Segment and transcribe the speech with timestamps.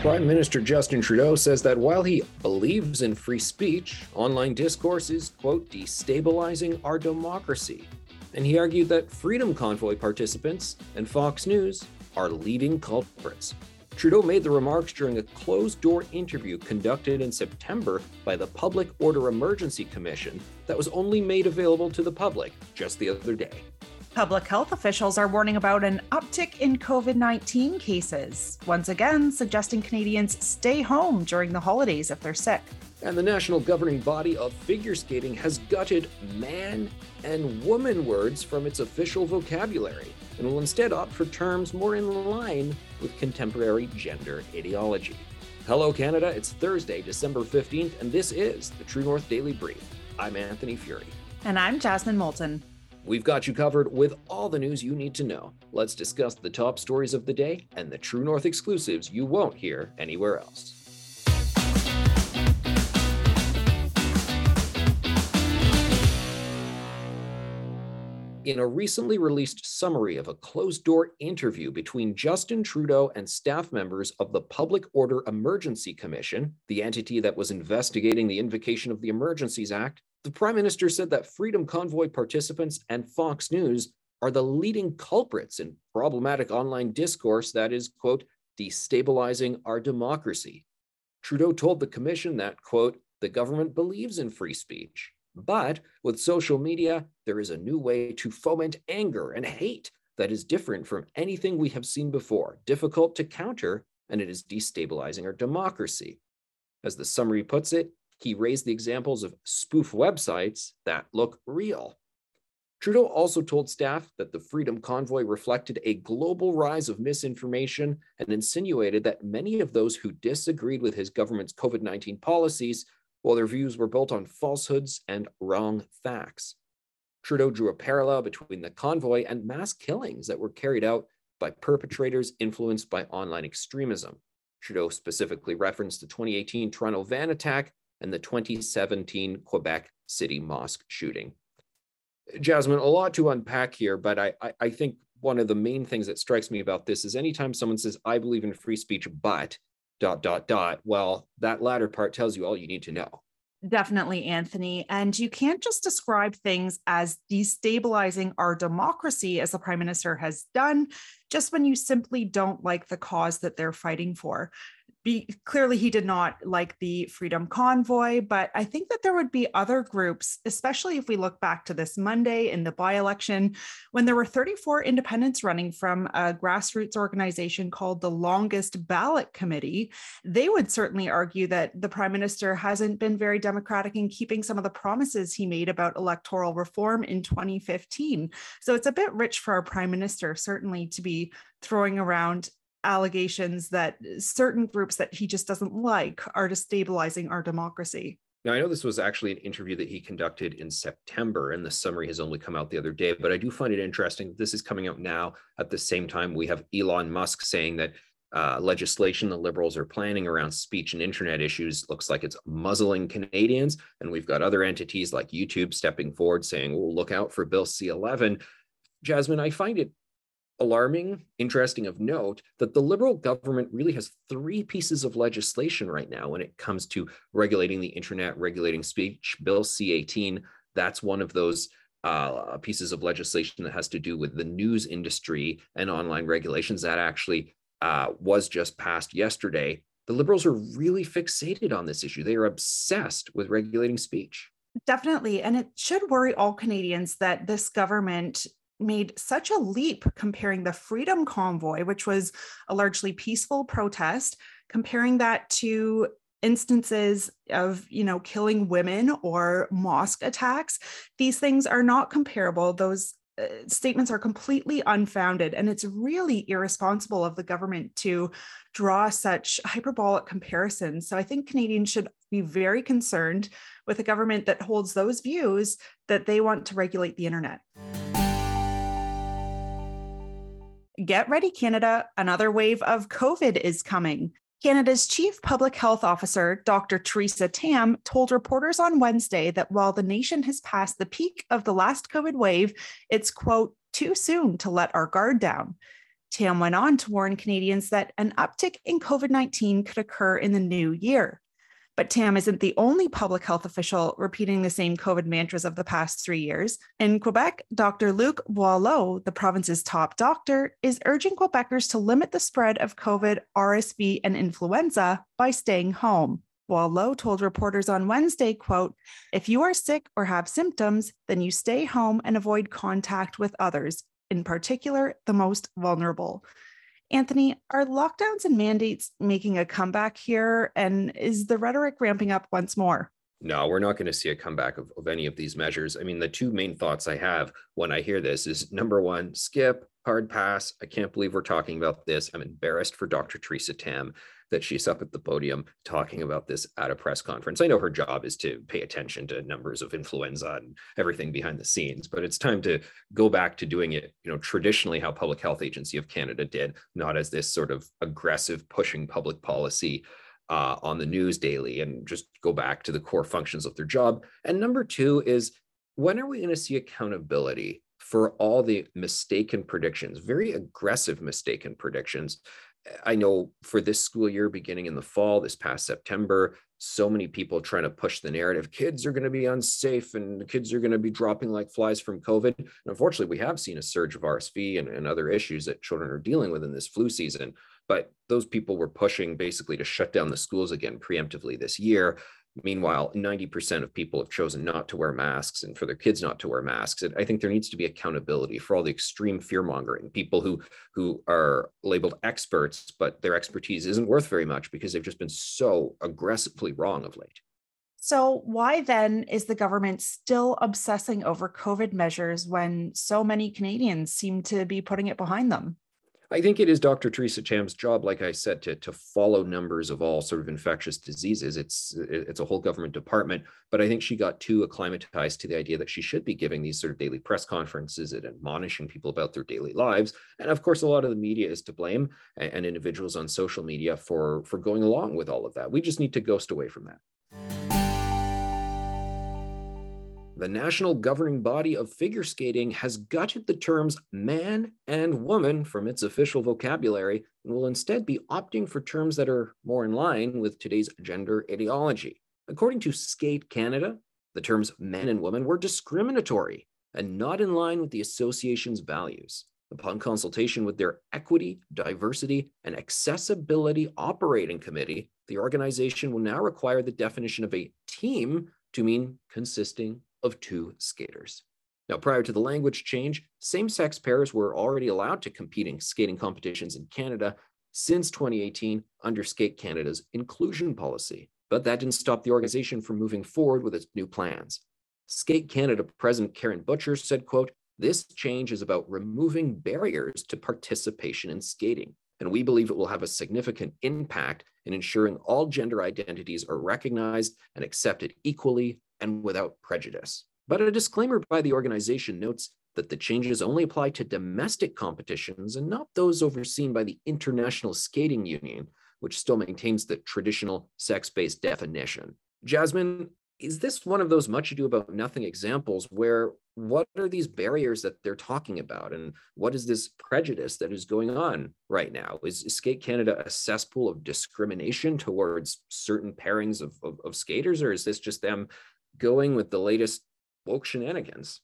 [0.00, 5.32] Prime Minister Justin Trudeau says that while he believes in free speech, online discourse is,
[5.38, 7.86] quote, destabilizing our democracy.
[8.32, 11.84] And he argued that Freedom Convoy participants and Fox News
[12.16, 13.54] are leading culprits.
[13.98, 18.90] Trudeau made the remarks during a closed door interview conducted in September by the Public
[19.00, 20.38] Order Emergency Commission
[20.68, 23.60] that was only made available to the public just the other day.
[24.14, 29.82] Public health officials are warning about an uptick in COVID 19 cases, once again suggesting
[29.82, 32.62] Canadians stay home during the holidays if they're sick.
[33.02, 36.90] And the national governing body of figure skating has gutted man
[37.22, 42.24] and woman words from its official vocabulary and will instead opt for terms more in
[42.26, 45.16] line with contemporary gender ideology.
[45.66, 46.28] Hello, Canada.
[46.28, 49.82] It's Thursday, December 15th, and this is the True North Daily Brief.
[50.18, 51.04] I'm Anthony Furey.
[51.44, 52.62] And I'm Jasmine Moulton.
[53.04, 55.52] We've got you covered with all the news you need to know.
[55.72, 59.54] Let's discuss the top stories of the day and the True North exclusives you won't
[59.54, 60.77] hear anywhere else.
[68.48, 73.72] In a recently released summary of a closed door interview between Justin Trudeau and staff
[73.72, 79.02] members of the Public Order Emergency Commission, the entity that was investigating the invocation of
[79.02, 84.30] the Emergencies Act, the prime minister said that Freedom Convoy participants and Fox News are
[84.30, 88.24] the leading culprits in problematic online discourse that is, quote,
[88.58, 90.64] destabilizing our democracy.
[91.20, 95.12] Trudeau told the commission that, quote, the government believes in free speech.
[95.44, 100.32] But with social media, there is a new way to foment anger and hate that
[100.32, 105.24] is different from anything we have seen before, difficult to counter, and it is destabilizing
[105.24, 106.20] our democracy.
[106.84, 111.98] As the summary puts it, he raised the examples of spoof websites that look real.
[112.80, 118.28] Trudeau also told staff that the Freedom Convoy reflected a global rise of misinformation and
[118.28, 122.86] insinuated that many of those who disagreed with his government's COVID 19 policies,
[123.22, 126.54] while their views were built on falsehoods and wrong facts.
[127.22, 131.06] Trudeau drew a parallel between the convoy and mass killings that were carried out
[131.38, 134.16] by perpetrators influenced by online extremism.
[134.60, 141.32] Trudeau specifically referenced the 2018 Toronto van attack and the 2017 Quebec City mosque shooting.
[142.40, 145.84] Jasmine, a lot to unpack here, but I, I, I think one of the main
[145.84, 149.08] things that strikes me about this is anytime someone says, I believe in free speech,
[149.22, 149.58] but
[150.00, 153.22] dot, dot, dot, well, that latter part tells you all you need to know.
[153.66, 154.86] Definitely, Anthony.
[154.88, 160.44] And you can't just describe things as destabilizing our democracy, as the prime minister has
[160.54, 160.88] done,
[161.28, 164.52] just when you simply don't like the cause that they're fighting for
[165.04, 169.30] be clearly he did not like the freedom convoy but i think that there would
[169.30, 173.54] be other groups especially if we look back to this monday in the by-election
[173.92, 179.92] when there were 34 independents running from a grassroots organization called the longest ballot committee.
[180.24, 184.58] They would certainly argue that the prime minister hasn't been very democratic in keeping some
[184.58, 188.30] of the promises he made about electoral reform in 2015
[188.60, 191.32] so it's a bit rich for our prime minister certainly to be
[191.62, 192.50] throwing around
[192.84, 198.18] allegations that certain groups that he just doesn't like are destabilizing our democracy.
[198.44, 201.70] Now, I know this was actually an interview that he conducted in September, and the
[201.70, 204.34] summary has only come out the other day, but I do find it interesting.
[204.38, 207.92] This is coming out now at the same time we have Elon Musk saying that
[208.34, 213.08] uh, legislation the liberals are planning around speech and internet issues looks like it's muzzling
[213.08, 213.78] Canadians.
[214.00, 217.64] And we've got other entities like YouTube stepping forward saying, well, look out for Bill
[217.64, 218.38] C 11.
[219.02, 219.90] Jasmine, I find it
[220.60, 226.10] alarming, interesting of note that the Liberal government really has three pieces of legislation right
[226.10, 229.36] now when it comes to regulating the internet, regulating speech.
[229.42, 230.42] Bill C 18,
[230.74, 231.68] that's one of those
[232.04, 236.82] uh, pieces of legislation that has to do with the news industry and online regulations
[236.82, 239.82] that actually uh, was just passed yesterday.
[240.06, 242.24] The Liberals are really fixated on this issue.
[242.24, 244.50] They are obsessed with regulating speech.
[244.86, 245.42] Definitely.
[245.42, 248.46] And it should worry all Canadians that this government
[248.80, 252.32] made such a leap comparing the Freedom Convoy, which was
[252.68, 254.36] a largely peaceful protest,
[254.68, 256.08] comparing that to
[256.42, 260.78] instances of you know killing women or mosque attacks.
[261.18, 262.72] These things are not comparable.
[262.72, 268.30] Those uh, statements are completely unfounded and it's really irresponsible of the government to
[268.74, 271.08] draw such hyperbolic comparisons.
[271.08, 273.48] So i think canadians should be very concerned
[273.86, 275.78] with a government that holds those views
[276.08, 277.60] that they want to regulate the internet
[281.04, 282.06] Get ready, Canada.
[282.16, 284.32] Another wave of COVID is coming.
[284.64, 286.98] Canada's Chief Public Health Officer, Dr.
[286.98, 291.62] Theresa Tam, told reporters on Wednesday that while the nation has passed the peak of
[291.62, 292.74] the last COVID wave,
[293.08, 295.76] it's, quote, too soon to let our guard down.
[296.32, 300.50] Tam went on to warn Canadians that an uptick in COVID 19 could occur in
[300.50, 301.40] the new year.
[301.98, 305.82] But Tam isn't the only public health official repeating the same COVID mantras of the
[305.82, 306.78] past three years.
[307.00, 308.12] In Quebec, Dr.
[308.12, 313.40] Luc Boileau, the province's top doctor, is urging Quebecers to limit the spread of COVID,
[313.56, 316.44] RSV, and influenza by staying home.
[316.68, 318.94] Boileau told reporters on Wednesday, quote,
[319.32, 323.56] if you are sick or have symptoms, then you stay home and avoid contact with
[323.58, 326.44] others, in particular, the most vulnerable.
[327.10, 330.72] Anthony, are lockdowns and mandates making a comeback here?
[330.76, 333.10] And is the rhetoric ramping up once more?
[333.40, 335.96] No, we're not going to see a comeback of, of any of these measures.
[335.96, 339.34] I mean, the two main thoughts I have when I hear this is number one,
[339.34, 340.72] skip, hard pass.
[340.82, 342.30] I can't believe we're talking about this.
[342.34, 343.38] I'm embarrassed for Dr.
[343.38, 344.12] Theresa Tam
[344.50, 347.60] that she's up at the podium talking about this at a press conference.
[347.60, 351.58] I know her job is to pay attention to numbers of influenza and everything behind
[351.58, 352.80] the scenes, but it's time to
[353.14, 356.74] go back to doing it, you know, traditionally how Public Health Agency of Canada did,
[356.94, 360.04] not as this sort of aggressive pushing public policy
[360.48, 363.84] uh, on the news daily and just go back to the core functions of their
[363.84, 364.24] job.
[364.44, 365.52] And number two is
[365.96, 371.74] when are we going to see accountability for all the mistaken predictions, very aggressive mistaken
[371.76, 372.40] predictions
[373.04, 377.26] I know for this school year beginning in the fall, this past September, so many
[377.26, 380.80] people trying to push the narrative kids are going to be unsafe and kids are
[380.80, 382.56] going to be dropping like flies from COVID.
[382.56, 386.10] And unfortunately, we have seen a surge of RSV and, and other issues that children
[386.10, 387.54] are dealing with in this flu season.
[387.88, 392.18] But those people were pushing basically to shut down the schools again preemptively this year.
[392.64, 396.38] Meanwhile, 90% of people have chosen not to wear masks and for their kids not
[396.40, 397.02] to wear masks.
[397.02, 400.40] And I think there needs to be accountability for all the extreme fear mongering, people
[400.40, 400.60] who,
[400.94, 405.28] who are labeled experts, but their expertise isn't worth very much because they've just been
[405.28, 407.40] so aggressively wrong of late.
[408.00, 414.12] So, why then is the government still obsessing over COVID measures when so many Canadians
[414.12, 415.76] seem to be putting it behind them?
[416.30, 417.08] I think it is Dr.
[417.08, 420.98] Theresa Tam's job, like I said, to, to follow numbers of all sort of infectious
[420.98, 421.56] diseases.
[421.56, 425.56] It's it's a whole government department, but I think she got too acclimatized to the
[425.56, 429.10] idea that she should be giving these sort of daily press conferences and admonishing people
[429.10, 430.12] about their daily lives.
[430.38, 433.26] And of course, a lot of the media is to blame, and, and individuals on
[433.26, 435.72] social media for for going along with all of that.
[435.72, 436.98] We just need to ghost away from that.
[440.38, 445.88] The national governing body of figure skating has gutted the terms man and woman from
[445.88, 450.38] its official vocabulary and will instead be opting for terms that are more in line
[450.38, 452.22] with today's gender ideology.
[452.46, 453.96] According to Skate Canada,
[454.36, 459.44] the terms man and woman were discriminatory and not in line with the association's values.
[459.72, 466.80] Upon consultation with their Equity, Diversity, and Accessibility Operating Committee, the organization will now require
[466.80, 471.42] the definition of a team to mean consisting of two skaters.
[471.88, 475.80] Now, prior to the language change, same sex pairs were already allowed to compete in
[475.80, 477.36] skating competitions in Canada
[477.72, 481.30] since 2018 under Skate Canada's inclusion policy.
[481.50, 484.60] But that didn't stop the organization from moving forward with its new plans.
[485.06, 491.30] Skate Canada President Karen Butcher said, quote, this change is about removing barriers to participation
[491.30, 495.80] in skating, and we believe it will have a significant impact in ensuring all gender
[495.82, 500.24] identities are recognized and accepted equally and without prejudice.
[500.46, 505.56] But a disclaimer by the organization notes that the changes only apply to domestic competitions
[505.56, 508.68] and not those overseen by the International Skating Union,
[509.00, 512.14] which still maintains the traditional sex based definition.
[512.44, 517.28] Jasmine, is this one of those much ado about nothing examples where what are these
[517.28, 521.92] barriers that they're talking about and what is this prejudice that is going on right
[521.92, 527.62] now is, skate canada a cesspool of discrimination towards certain pairings of, of, of skaters
[527.62, 528.48] or is this just them
[528.96, 530.02] going with the latest
[530.46, 531.40] woke shenanigans.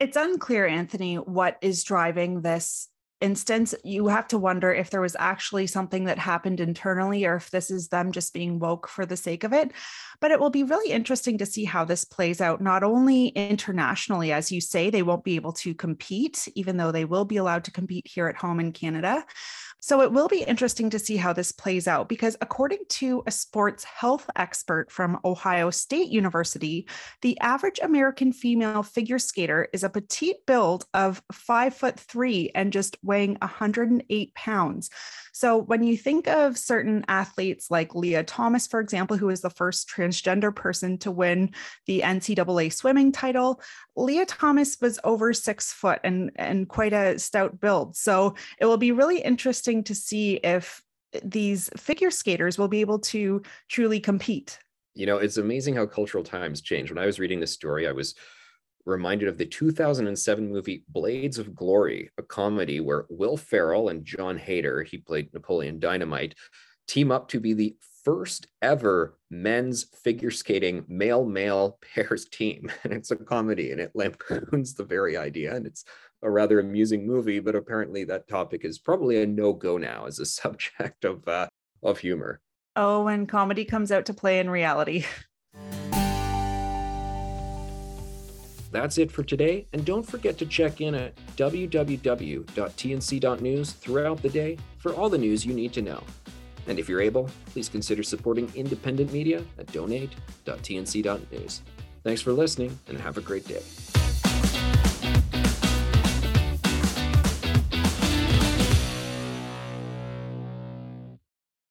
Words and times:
It's 0.00 0.16
unclear, 0.16 0.66
Anthony, 0.66 1.16
what 1.16 1.58
is 1.60 1.84
driving 1.84 2.42
this 2.42 2.88
instance. 3.22 3.74
You 3.84 4.08
have 4.08 4.28
to 4.28 4.38
wonder 4.38 4.72
if 4.72 4.90
there 4.90 5.00
was 5.00 5.16
actually 5.18 5.66
something 5.66 6.04
that 6.04 6.18
happened 6.18 6.60
internally 6.60 7.24
or 7.24 7.36
if 7.36 7.50
this 7.50 7.70
is 7.70 7.88
them 7.88 8.12
just 8.12 8.34
being 8.34 8.58
woke 8.58 8.88
for 8.88 9.06
the 9.06 9.16
sake 9.16 9.44
of 9.44 9.52
it. 9.52 9.72
But 10.20 10.30
it 10.30 10.40
will 10.40 10.50
be 10.50 10.64
really 10.64 10.92
interesting 10.92 11.38
to 11.38 11.46
see 11.46 11.64
how 11.64 11.84
this 11.84 12.04
plays 12.04 12.40
out, 12.40 12.60
not 12.60 12.82
only 12.82 13.28
internationally, 13.28 14.32
as 14.32 14.52
you 14.52 14.60
say, 14.60 14.90
they 14.90 15.02
won't 15.02 15.24
be 15.24 15.36
able 15.36 15.52
to 15.54 15.74
compete, 15.74 16.48
even 16.54 16.76
though 16.76 16.92
they 16.92 17.04
will 17.04 17.24
be 17.24 17.36
allowed 17.38 17.64
to 17.64 17.70
compete 17.70 18.06
here 18.06 18.28
at 18.28 18.36
home 18.36 18.60
in 18.60 18.72
Canada, 18.72 19.24
so 19.84 20.00
it 20.00 20.12
will 20.12 20.28
be 20.28 20.44
interesting 20.44 20.90
to 20.90 20.98
see 21.00 21.16
how 21.16 21.32
this 21.32 21.50
plays 21.50 21.88
out 21.88 22.08
because, 22.08 22.36
according 22.40 22.84
to 22.90 23.24
a 23.26 23.32
sports 23.32 23.82
health 23.82 24.30
expert 24.36 24.92
from 24.92 25.18
Ohio 25.24 25.70
State 25.70 26.08
University, 26.08 26.86
the 27.20 27.36
average 27.40 27.80
American 27.82 28.32
female 28.32 28.84
figure 28.84 29.18
skater 29.18 29.68
is 29.72 29.82
a 29.82 29.90
petite 29.90 30.46
build 30.46 30.86
of 30.94 31.20
five 31.32 31.74
foot 31.74 31.98
three 31.98 32.52
and 32.54 32.72
just 32.72 32.96
weighing 33.12 33.36
108 33.42 34.34
pounds. 34.34 34.88
So 35.34 35.58
when 35.58 35.82
you 35.82 35.98
think 35.98 36.28
of 36.28 36.56
certain 36.56 37.04
athletes 37.08 37.70
like 37.70 37.94
Lia 37.94 38.24
Thomas, 38.24 38.66
for 38.66 38.80
example, 38.80 39.18
who 39.18 39.28
is 39.28 39.42
the 39.42 39.50
first 39.50 39.86
transgender 39.86 40.54
person 40.54 40.96
to 40.98 41.10
win 41.10 41.50
the 41.86 42.00
NCAA 42.00 42.72
swimming 42.72 43.12
title, 43.12 43.60
Lia 43.96 44.24
Thomas 44.24 44.78
was 44.80 44.98
over 45.04 45.34
six 45.34 45.74
foot 45.74 46.00
and, 46.04 46.30
and 46.36 46.66
quite 46.70 46.94
a 46.94 47.18
stout 47.18 47.60
build. 47.60 47.96
So 47.96 48.34
it 48.58 48.64
will 48.64 48.78
be 48.78 48.92
really 48.92 49.18
interesting 49.18 49.84
to 49.84 49.94
see 49.94 50.36
if 50.36 50.82
these 51.22 51.68
figure 51.76 52.10
skaters 52.10 52.56
will 52.56 52.68
be 52.68 52.80
able 52.80 53.00
to 53.00 53.42
truly 53.68 54.00
compete. 54.00 54.58
You 54.94 55.04
know, 55.04 55.18
it's 55.18 55.36
amazing 55.36 55.76
how 55.76 55.84
cultural 55.84 56.24
times 56.24 56.62
change. 56.62 56.90
When 56.90 56.98
I 56.98 57.04
was 57.04 57.20
reading 57.20 57.40
this 57.40 57.52
story, 57.52 57.86
I 57.86 57.92
was 57.92 58.14
reminded 58.84 59.28
of 59.28 59.38
the 59.38 59.46
2007 59.46 60.50
movie 60.50 60.84
Blades 60.88 61.38
of 61.38 61.54
Glory, 61.54 62.10
a 62.18 62.22
comedy 62.22 62.80
where 62.80 63.06
Will 63.08 63.36
Ferrell 63.36 63.88
and 63.88 64.04
Jon 64.04 64.38
Heder, 64.38 64.82
he 64.82 64.98
played 64.98 65.32
Napoleon 65.32 65.78
Dynamite, 65.78 66.34
team 66.88 67.10
up 67.10 67.28
to 67.28 67.40
be 67.40 67.52
the 67.52 67.76
first 68.04 68.48
ever 68.60 69.16
men's 69.30 69.84
figure 70.02 70.30
skating 70.30 70.84
male 70.88 71.24
male 71.24 71.78
pairs 71.94 72.26
team. 72.26 72.70
And 72.84 72.92
it's 72.92 73.10
a 73.10 73.16
comedy 73.16 73.72
and 73.72 73.80
it 73.80 73.92
lampoons 73.94 74.74
the 74.74 74.84
very 74.84 75.16
idea. 75.16 75.54
And 75.54 75.66
it's 75.66 75.84
a 76.22 76.30
rather 76.30 76.60
amusing 76.60 77.06
movie, 77.06 77.40
but 77.40 77.56
apparently 77.56 78.04
that 78.04 78.28
topic 78.28 78.64
is 78.64 78.78
probably 78.78 79.22
a 79.22 79.26
no 79.26 79.52
go 79.52 79.76
now 79.76 80.06
as 80.06 80.18
a 80.18 80.26
subject 80.26 81.04
of, 81.04 81.26
uh, 81.26 81.48
of 81.82 81.98
humor. 81.98 82.40
Oh, 82.74 83.04
when 83.04 83.26
comedy 83.26 83.64
comes 83.64 83.92
out 83.92 84.06
to 84.06 84.14
play 84.14 84.38
in 84.38 84.48
reality. 84.48 85.04
That's 88.72 88.98
it 88.98 89.12
for 89.12 89.22
today, 89.22 89.66
and 89.74 89.84
don't 89.84 90.02
forget 90.02 90.38
to 90.38 90.46
check 90.46 90.80
in 90.80 90.94
at 90.94 91.14
www.tnc.news 91.36 92.42
throughout 93.72 94.22
the 94.22 94.30
day 94.30 94.58
for 94.78 94.94
all 94.94 95.10
the 95.10 95.18
news 95.18 95.44
you 95.44 95.52
need 95.52 95.74
to 95.74 95.82
know. 95.82 96.02
And 96.66 96.78
if 96.78 96.88
you're 96.88 97.02
able, 97.02 97.28
please 97.46 97.68
consider 97.68 98.02
supporting 98.02 98.50
independent 98.54 99.12
media 99.12 99.44
at 99.58 99.70
donate.tnc.news. 99.72 101.62
Thanks 102.02 102.22
for 102.22 102.32
listening, 102.32 102.78
and 102.88 102.96
have 102.98 103.18
a 103.18 103.20
great 103.20 103.46
day. 103.46 103.62